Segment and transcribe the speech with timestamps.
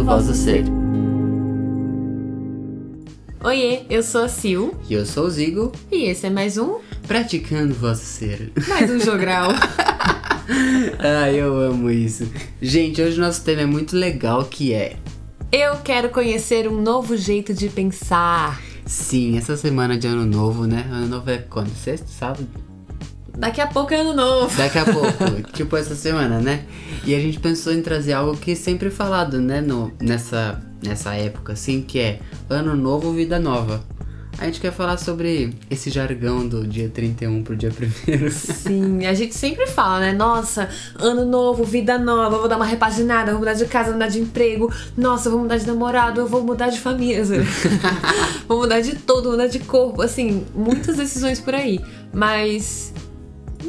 [0.00, 0.64] Praticando Vosso Ser.
[3.42, 4.72] Oiê, eu sou a Sil.
[4.88, 5.72] E eu sou o Zigo.
[5.90, 6.78] E esse é mais um.
[7.06, 8.52] Praticando Vosso Ser.
[8.68, 9.50] Mais um jogral.
[10.98, 12.26] ah, eu amo isso.
[12.62, 14.96] Gente, hoje o nosso tema é muito legal que é.
[15.52, 18.60] Eu quero conhecer um novo jeito de pensar.
[18.86, 20.86] Sim, essa semana de ano novo, né?
[20.90, 21.74] Ano novo é quando?
[21.74, 22.48] Sexta, sábado?
[23.40, 24.54] Daqui a pouco é ano novo.
[24.54, 26.62] Daqui a pouco, tipo essa semana, né?
[27.06, 31.14] E a gente pensou em trazer algo que é sempre falado, né, no, nessa, nessa
[31.14, 33.82] época, assim, que é ano novo, vida nova.
[34.38, 39.14] A gente quer falar sobre esse jargão do dia 31 pro dia 1 Sim, a
[39.14, 40.12] gente sempre fala, né?
[40.12, 40.68] Nossa,
[40.98, 44.20] ano novo, vida nova, vou dar uma repaginada, vou mudar de casa, vou mudar de
[44.20, 44.72] emprego.
[44.96, 47.22] Nossa, vou mudar de namorado, eu vou mudar de família.
[48.46, 50.02] vou mudar de todo, vou mudar de corpo.
[50.02, 51.80] Assim, muitas decisões por aí.
[52.12, 52.92] Mas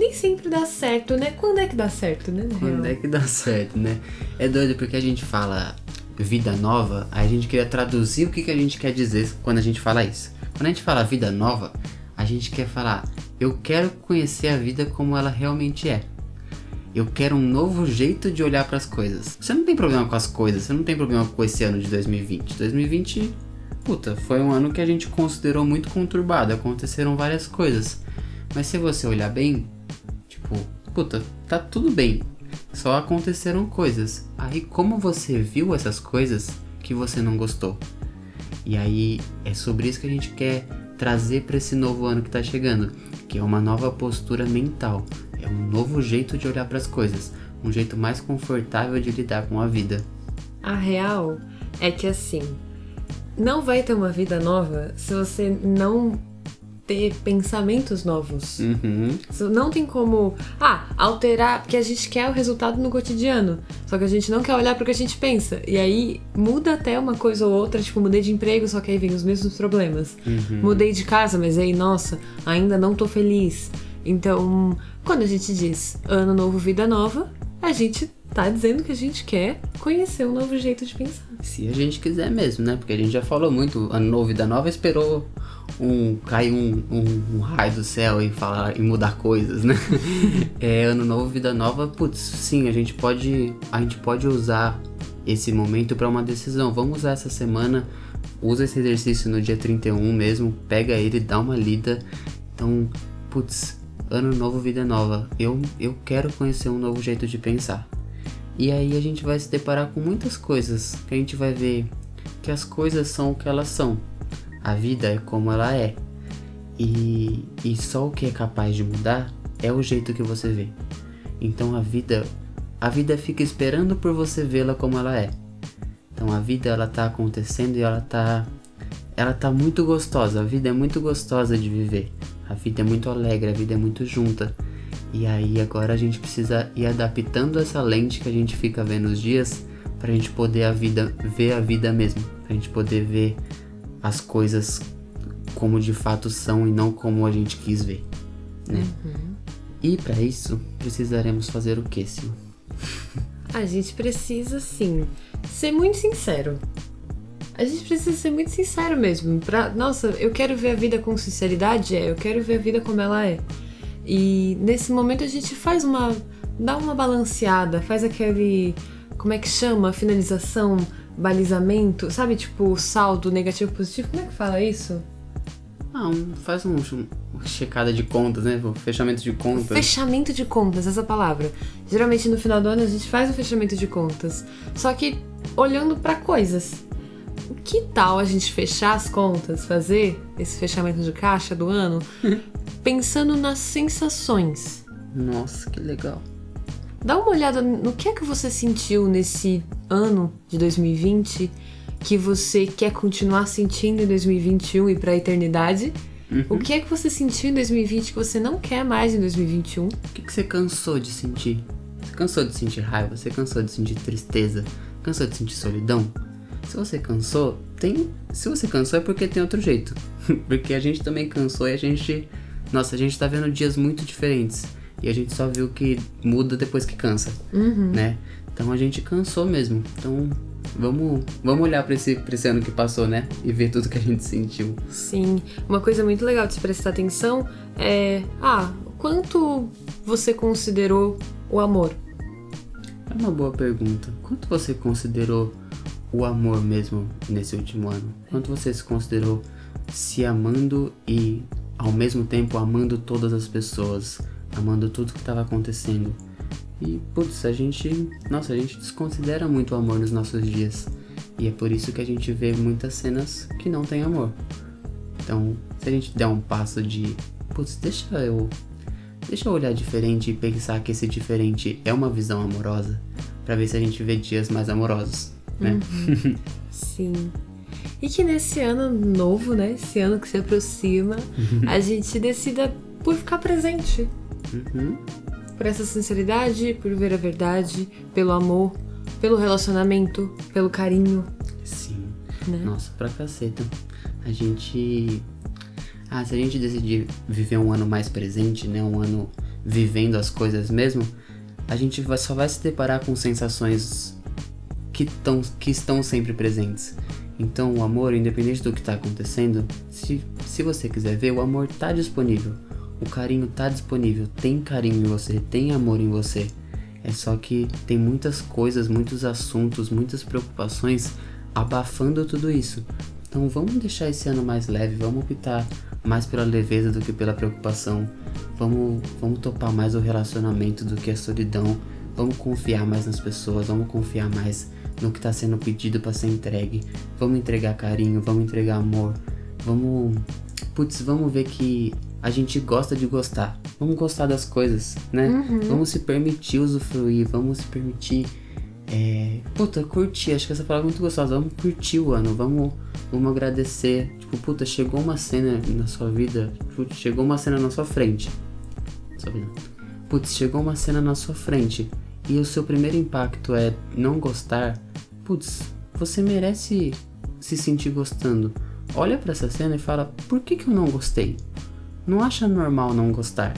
[0.01, 1.29] nem sempre dá certo, né?
[1.37, 2.49] Quando é que dá certo, né?
[2.59, 3.99] Quando é que dá certo, né?
[4.39, 5.75] É doido porque a gente fala
[6.17, 9.61] vida nova, a gente queria traduzir o que, que a gente quer dizer quando a
[9.61, 10.33] gente fala isso.
[10.57, 11.71] Quando a gente fala vida nova,
[12.17, 13.07] a gente quer falar,
[13.39, 16.01] eu quero conhecer a vida como ela realmente é.
[16.95, 19.37] Eu quero um novo jeito de olhar para as coisas.
[19.39, 21.87] Você não tem problema com as coisas, você não tem problema com esse ano de
[21.87, 22.55] 2020.
[22.55, 23.33] 2020,
[23.83, 28.01] puta, foi um ano que a gente considerou muito conturbado, aconteceram várias coisas.
[28.53, 29.65] Mas se você olhar bem,
[30.41, 30.57] tipo,
[30.93, 32.21] puta, tá tudo bem.
[32.73, 34.27] Só aconteceram coisas.
[34.37, 37.77] Aí como você viu essas coisas que você não gostou?
[38.65, 42.29] E aí é sobre isso que a gente quer trazer para esse novo ano que
[42.29, 42.91] está chegando,
[43.27, 45.03] que é uma nova postura mental,
[45.41, 49.47] é um novo jeito de olhar para as coisas, um jeito mais confortável de lidar
[49.47, 50.03] com a vida.
[50.61, 51.39] A real
[51.79, 52.41] é que assim,
[53.35, 56.19] não vai ter uma vida nova se você não
[56.91, 58.59] ter pensamentos novos.
[58.59, 59.17] Uhum.
[59.49, 63.59] Não tem como, ah, alterar, porque a gente quer o resultado no cotidiano.
[63.87, 65.61] Só que a gente não quer olhar para o que a gente pensa.
[65.65, 68.97] E aí muda até uma coisa ou outra, tipo, mudei de emprego, só que aí
[68.97, 70.17] vem os mesmos problemas.
[70.27, 70.61] Uhum.
[70.61, 73.71] Mudei de casa, mas aí, nossa, ainda não tô feliz.
[74.03, 78.95] Então, quando a gente diz ano novo, vida nova, a gente tá dizendo que a
[78.95, 81.23] gente quer conhecer um novo jeito de pensar.
[81.41, 82.75] Se a gente quiser mesmo, né?
[82.75, 85.27] Porque a gente já falou muito, ano novo, vida nova, esperou
[85.79, 89.75] um cair um, um, um, raio do céu e falar e mudar coisas, né?
[90.59, 94.81] é, ano novo, vida nova, putz, sim, a gente pode a gente pode usar
[95.25, 96.73] esse momento para uma decisão.
[96.73, 97.87] Vamos usar essa semana,
[98.41, 101.99] usa esse exercício no dia 31 mesmo, pega ele, dá uma lida.
[102.53, 102.89] Então,
[103.29, 103.80] putz,
[104.11, 105.27] ano novo, vida nova.
[105.39, 107.87] Eu eu quero conhecer um novo jeito de pensar.
[108.57, 111.85] E aí a gente vai se deparar com muitas coisas que a gente vai ver
[112.43, 113.97] que as coisas são o que elas são
[114.63, 115.95] a vida é como ela é.
[116.77, 120.67] E, e só o que é capaz de mudar é o jeito que você vê.
[121.39, 122.23] Então a vida,
[122.79, 125.31] a vida fica esperando por você vê-la como ela é.
[126.13, 128.45] Então a vida ela tá acontecendo e ela tá
[129.21, 130.41] ela tá muito gostosa.
[130.41, 132.11] A vida é muito gostosa de viver.
[132.49, 134.55] A vida é muito alegre, a vida é muito junta.
[135.13, 139.05] E aí agora a gente precisa ir adaptando essa lente que a gente fica vendo
[139.05, 139.65] os dias
[139.99, 143.35] pra gente poder a vida ver a vida mesmo, pra gente poder ver
[144.01, 144.81] as coisas
[145.53, 148.03] como de fato são e não como a gente quis ver,
[148.67, 148.83] né?
[149.05, 149.35] Uhum.
[149.83, 152.31] E para isso precisaremos fazer o que, Sil?
[153.53, 155.05] A gente precisa sim
[155.47, 156.57] ser muito sincero.
[157.61, 159.39] A gente precisa ser muito sincero mesmo.
[159.39, 162.81] Pra, nossa, eu quero ver a vida com sinceridade, é, eu quero ver a vida
[162.81, 163.39] como ela é.
[164.03, 166.11] E nesse momento a gente faz uma.
[166.59, 168.73] dá uma balanceada, faz aquele.
[169.15, 169.93] como é que chama?
[169.93, 170.77] Finalização
[171.15, 172.35] balizamento, sabe?
[172.35, 174.07] Tipo, saldo negativo positivo.
[174.07, 174.99] Como é que fala isso?
[175.93, 177.07] Ah, um, faz um, um,
[177.45, 178.59] checada de contas, né?
[178.83, 179.77] fechamento de contas.
[179.77, 181.51] Fechamento de contas, essa palavra.
[181.87, 184.43] Geralmente no final do ano a gente faz o fechamento de contas.
[184.73, 185.19] Só que
[185.55, 186.89] olhando para coisas.
[187.63, 191.99] Que tal a gente fechar as contas, fazer esse fechamento de caixa do ano,
[192.83, 194.85] pensando nas sensações?
[195.15, 196.21] Nossa, que legal.
[197.03, 201.49] Dá uma olhada no que é que você sentiu nesse ano de 2020
[201.99, 205.93] que você quer continuar sentindo em 2021 e para a eternidade.
[206.31, 206.45] Uhum.
[206.49, 209.87] O que é que você sentiu em 2020 que você não quer mais em 2021?
[209.87, 211.63] O que, que você cansou de sentir?
[212.01, 213.15] Você cansou de sentir raiva?
[213.15, 214.63] Você cansou de sentir tristeza?
[215.03, 216.11] Cansou de sentir solidão?
[216.67, 218.09] Se você cansou, tem.
[218.31, 219.93] Se você cansou é porque tem outro jeito.
[220.47, 222.27] porque a gente também cansou e a gente.
[222.71, 224.65] Nossa, a gente tá vendo dias muito diferentes.
[225.01, 227.91] E a gente só viu que muda depois que cansa, uhum.
[227.91, 228.17] né?
[228.53, 229.83] Então a gente cansou mesmo.
[229.97, 230.29] Então
[230.77, 233.27] vamos, vamos olhar para esse, pra esse ano que passou, né?
[233.43, 234.75] E ver tudo que a gente sentiu.
[234.89, 235.41] Sim.
[235.67, 237.47] Uma coisa muito legal de se prestar atenção
[237.77, 238.23] é.
[238.41, 239.69] Ah, quanto
[240.05, 241.17] você considerou
[241.49, 241.93] o amor?
[243.09, 244.13] É uma boa pergunta.
[244.21, 245.51] Quanto você considerou
[246.11, 248.13] o amor mesmo nesse último ano?
[248.29, 249.41] Quanto você se considerou
[249.91, 251.43] se amando e
[251.77, 254.19] ao mesmo tempo amando todas as pessoas,
[254.55, 256.13] amando tudo que estava acontecendo?
[256.81, 260.87] E putz, a gente, nossa, a gente desconsidera muito o amor nos nossos dias.
[261.37, 264.31] E é por isso que a gente vê muitas cenas que não tem amor.
[265.23, 267.15] Então, se a gente der um passo de,
[267.53, 268.49] putz, deixa eu
[269.27, 272.99] deixa eu olhar diferente e pensar que esse diferente é uma visão amorosa,
[273.45, 275.31] para ver se a gente vê dias mais amorosos,
[275.61, 275.79] né?
[276.07, 276.35] Uhum.
[276.71, 277.31] Sim.
[278.01, 279.73] E que nesse ano novo, né?
[279.73, 281.69] Esse ano que se aproxima, uhum.
[281.69, 282.73] a gente decida
[283.03, 284.09] por ficar presente.
[284.53, 284.97] Uhum.
[285.55, 288.71] Por essa sinceridade, por ver a verdade, pelo amor,
[289.19, 291.23] pelo relacionamento, pelo carinho.
[291.63, 292.07] Sim.
[292.47, 292.57] Né?
[292.63, 293.63] Nossa, pra caceta.
[294.25, 295.21] A gente
[296.11, 299.31] ah, se a gente decidir viver um ano mais presente, né, um ano
[299.65, 301.07] vivendo as coisas mesmo,
[301.69, 304.20] a gente só vai se deparar com sensações
[305.05, 306.95] que, tão, que estão sempre presentes.
[307.39, 311.67] Então, o amor, independente do que está acontecendo, se, se você quiser ver, o amor
[311.69, 312.53] está disponível.
[312.99, 314.27] O carinho está disponível.
[314.27, 316.47] Tem carinho em você, tem amor em você.
[317.03, 321.13] É só que tem muitas coisas, muitos assuntos, muitas preocupações
[321.55, 322.85] abafando tudo isso.
[323.27, 325.65] Então, vamos deixar esse ano mais leve, vamos optar
[326.03, 328.07] mais pela leveza do que pela preocupação.
[328.55, 331.75] Vamos, vamos topar mais o relacionamento do que a solidão.
[332.15, 334.69] Vamos confiar mais nas pessoas, vamos confiar mais
[335.01, 336.81] no que está sendo pedido para ser entregue.
[337.19, 339.13] Vamos entregar carinho, vamos entregar amor.
[339.65, 340.17] Vamos,
[340.73, 343.59] putz, vamos ver que a gente gosta de gostar.
[343.79, 345.29] Vamos gostar das coisas, né?
[345.29, 345.59] Uhum.
[345.61, 348.25] Vamos se permitir usufruir, vamos se permitir
[348.93, 351.35] é, puta, curtir, acho que essa palavra é muito gostosa.
[351.35, 352.73] Vamos curtir o ano, vamos,
[353.11, 354.13] vamos agradecer.
[354.19, 358.29] Tipo, puta, chegou uma cena na sua vida, putz, chegou uma cena na sua frente.
[360.09, 361.89] Putz, chegou uma cena na sua frente
[362.29, 364.77] e o seu primeiro impacto é não gostar.
[365.23, 365.61] Putz,
[365.93, 366.91] você merece
[367.39, 368.53] se sentir gostando.
[368.95, 371.37] Olha para essa cena e fala: por que, que eu não gostei?
[372.05, 373.53] Não acha normal não gostar?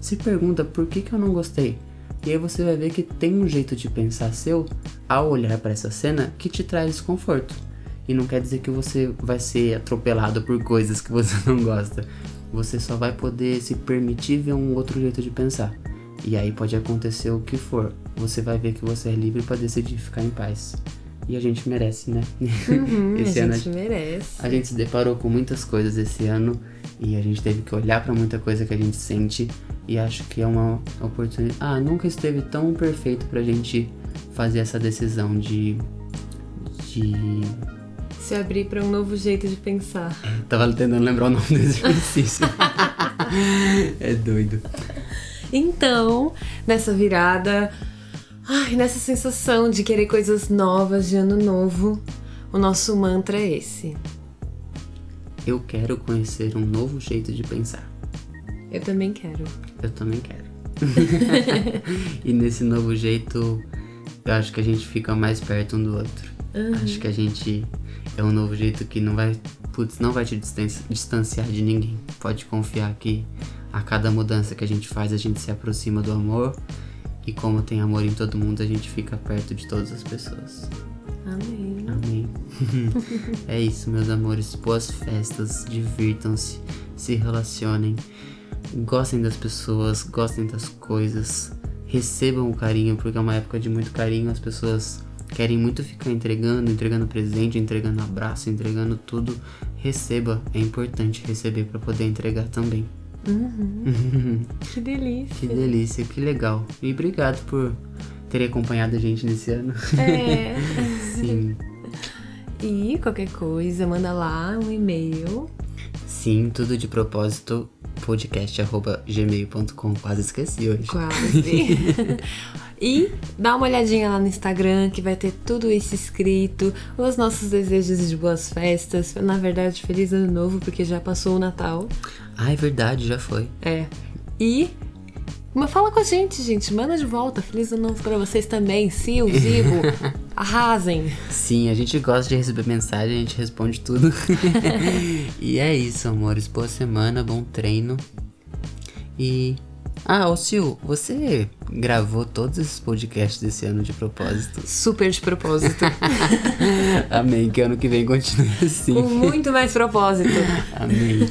[0.00, 1.78] Se pergunta por que, que eu não gostei.
[2.24, 4.66] E aí você vai ver que tem um jeito de pensar seu
[5.08, 7.54] ao olhar para essa cena que te traz desconforto.
[8.08, 12.06] E não quer dizer que você vai ser atropelado por coisas que você não gosta.
[12.52, 15.72] Você só vai poder se permitir ver um outro jeito de pensar.
[16.24, 17.92] E aí pode acontecer o que for.
[18.16, 20.74] Você vai ver que você é livre para decidir ficar em paz.
[21.28, 22.22] E a gente merece, né?
[22.40, 24.28] Uhum, esse a ano gente merece.
[24.38, 26.58] A gente se deparou com muitas coisas esse ano
[27.00, 29.48] e a gente teve que olhar para muita coisa que a gente sente
[29.88, 31.58] e acho que é uma oportunidade.
[31.60, 33.88] Ah, nunca esteve tão perfeito pra gente
[34.34, 35.76] fazer essa decisão de.
[36.88, 37.12] de.
[38.20, 40.16] Se abrir para um novo jeito de pensar.
[40.48, 42.46] Tava tentando lembrar o nome do exercício.
[44.00, 44.60] é doido.
[45.56, 46.34] Então,
[46.66, 47.72] nessa virada,
[48.46, 51.98] ai, nessa sensação de querer coisas novas de ano novo,
[52.52, 53.96] o nosso mantra é esse.
[55.46, 57.90] Eu quero conhecer um novo jeito de pensar.
[58.70, 59.44] Eu também quero.
[59.82, 60.44] Eu também quero.
[62.22, 63.64] e nesse novo jeito,
[64.26, 66.30] eu acho que a gente fica mais perto um do outro.
[66.54, 66.74] Uhum.
[66.74, 67.64] Acho que a gente
[68.14, 69.34] é um novo jeito que não vai,
[69.72, 70.36] putz, não vai te
[70.90, 71.96] distanciar de ninguém.
[72.20, 73.24] Pode confiar que
[73.76, 76.56] a cada mudança que a gente faz, a gente se aproxima do amor.
[77.26, 80.70] E como tem amor em todo mundo, a gente fica perto de todas as pessoas.
[81.26, 81.84] Amém.
[81.86, 82.28] Amém.
[83.46, 84.54] é isso, meus amores.
[84.54, 86.58] Boas festas, divirtam-se,
[86.96, 87.94] se relacionem
[88.74, 91.52] gostem das pessoas, gostem das coisas,
[91.86, 96.10] recebam o carinho, porque é uma época de muito carinho, as pessoas querem muito ficar
[96.10, 99.36] entregando, entregando presente, entregando abraço, entregando tudo.
[99.76, 102.86] Receba, é importante receber para poder entregar também.
[103.26, 104.42] Uhum.
[104.72, 105.34] que delícia.
[105.36, 106.64] Que delícia, que legal.
[106.82, 107.72] E obrigado por
[108.28, 109.74] ter acompanhado a gente nesse ano.
[109.98, 110.54] É.
[111.14, 111.56] Sim.
[112.62, 115.48] E qualquer coisa, manda lá um e-mail.
[116.06, 117.68] Sim, tudo de propósito
[118.04, 119.94] podcast.gmail.com.
[119.94, 120.86] Quase esqueci hoje.
[120.86, 122.18] Quase.
[122.80, 127.50] e dá uma olhadinha lá no Instagram que vai ter tudo isso escrito, os nossos
[127.50, 129.14] desejos de boas festas.
[129.14, 131.88] Na verdade, feliz ano novo, porque já passou o Natal.
[132.36, 133.48] Ah, é verdade, já foi.
[133.62, 133.86] É.
[134.38, 134.70] E
[135.56, 136.74] mas fala com a gente, gente.
[136.74, 137.40] Manda de volta.
[137.40, 138.90] Feliz ano novo pra vocês também.
[138.92, 139.80] Sil, Zibo.
[140.36, 141.10] arrasem.
[141.30, 144.12] Sim, a gente gosta de receber mensagem, a gente responde tudo.
[145.40, 146.46] e é isso, amores.
[146.46, 147.96] Boa semana, bom treino.
[149.18, 149.56] E.
[150.04, 154.62] Ah, ô Sil, você gravou todos esses podcasts desse ano de propósito?
[154.66, 155.84] Super de propósito.
[157.10, 158.94] Amém, que ano que vem continue assim.
[158.94, 160.30] Com muito mais propósito.
[160.74, 161.26] Amém.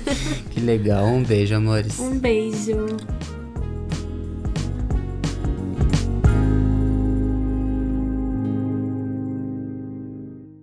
[0.52, 1.06] Que legal.
[1.06, 2.00] Um beijo, amores.
[2.00, 2.88] Um beijo.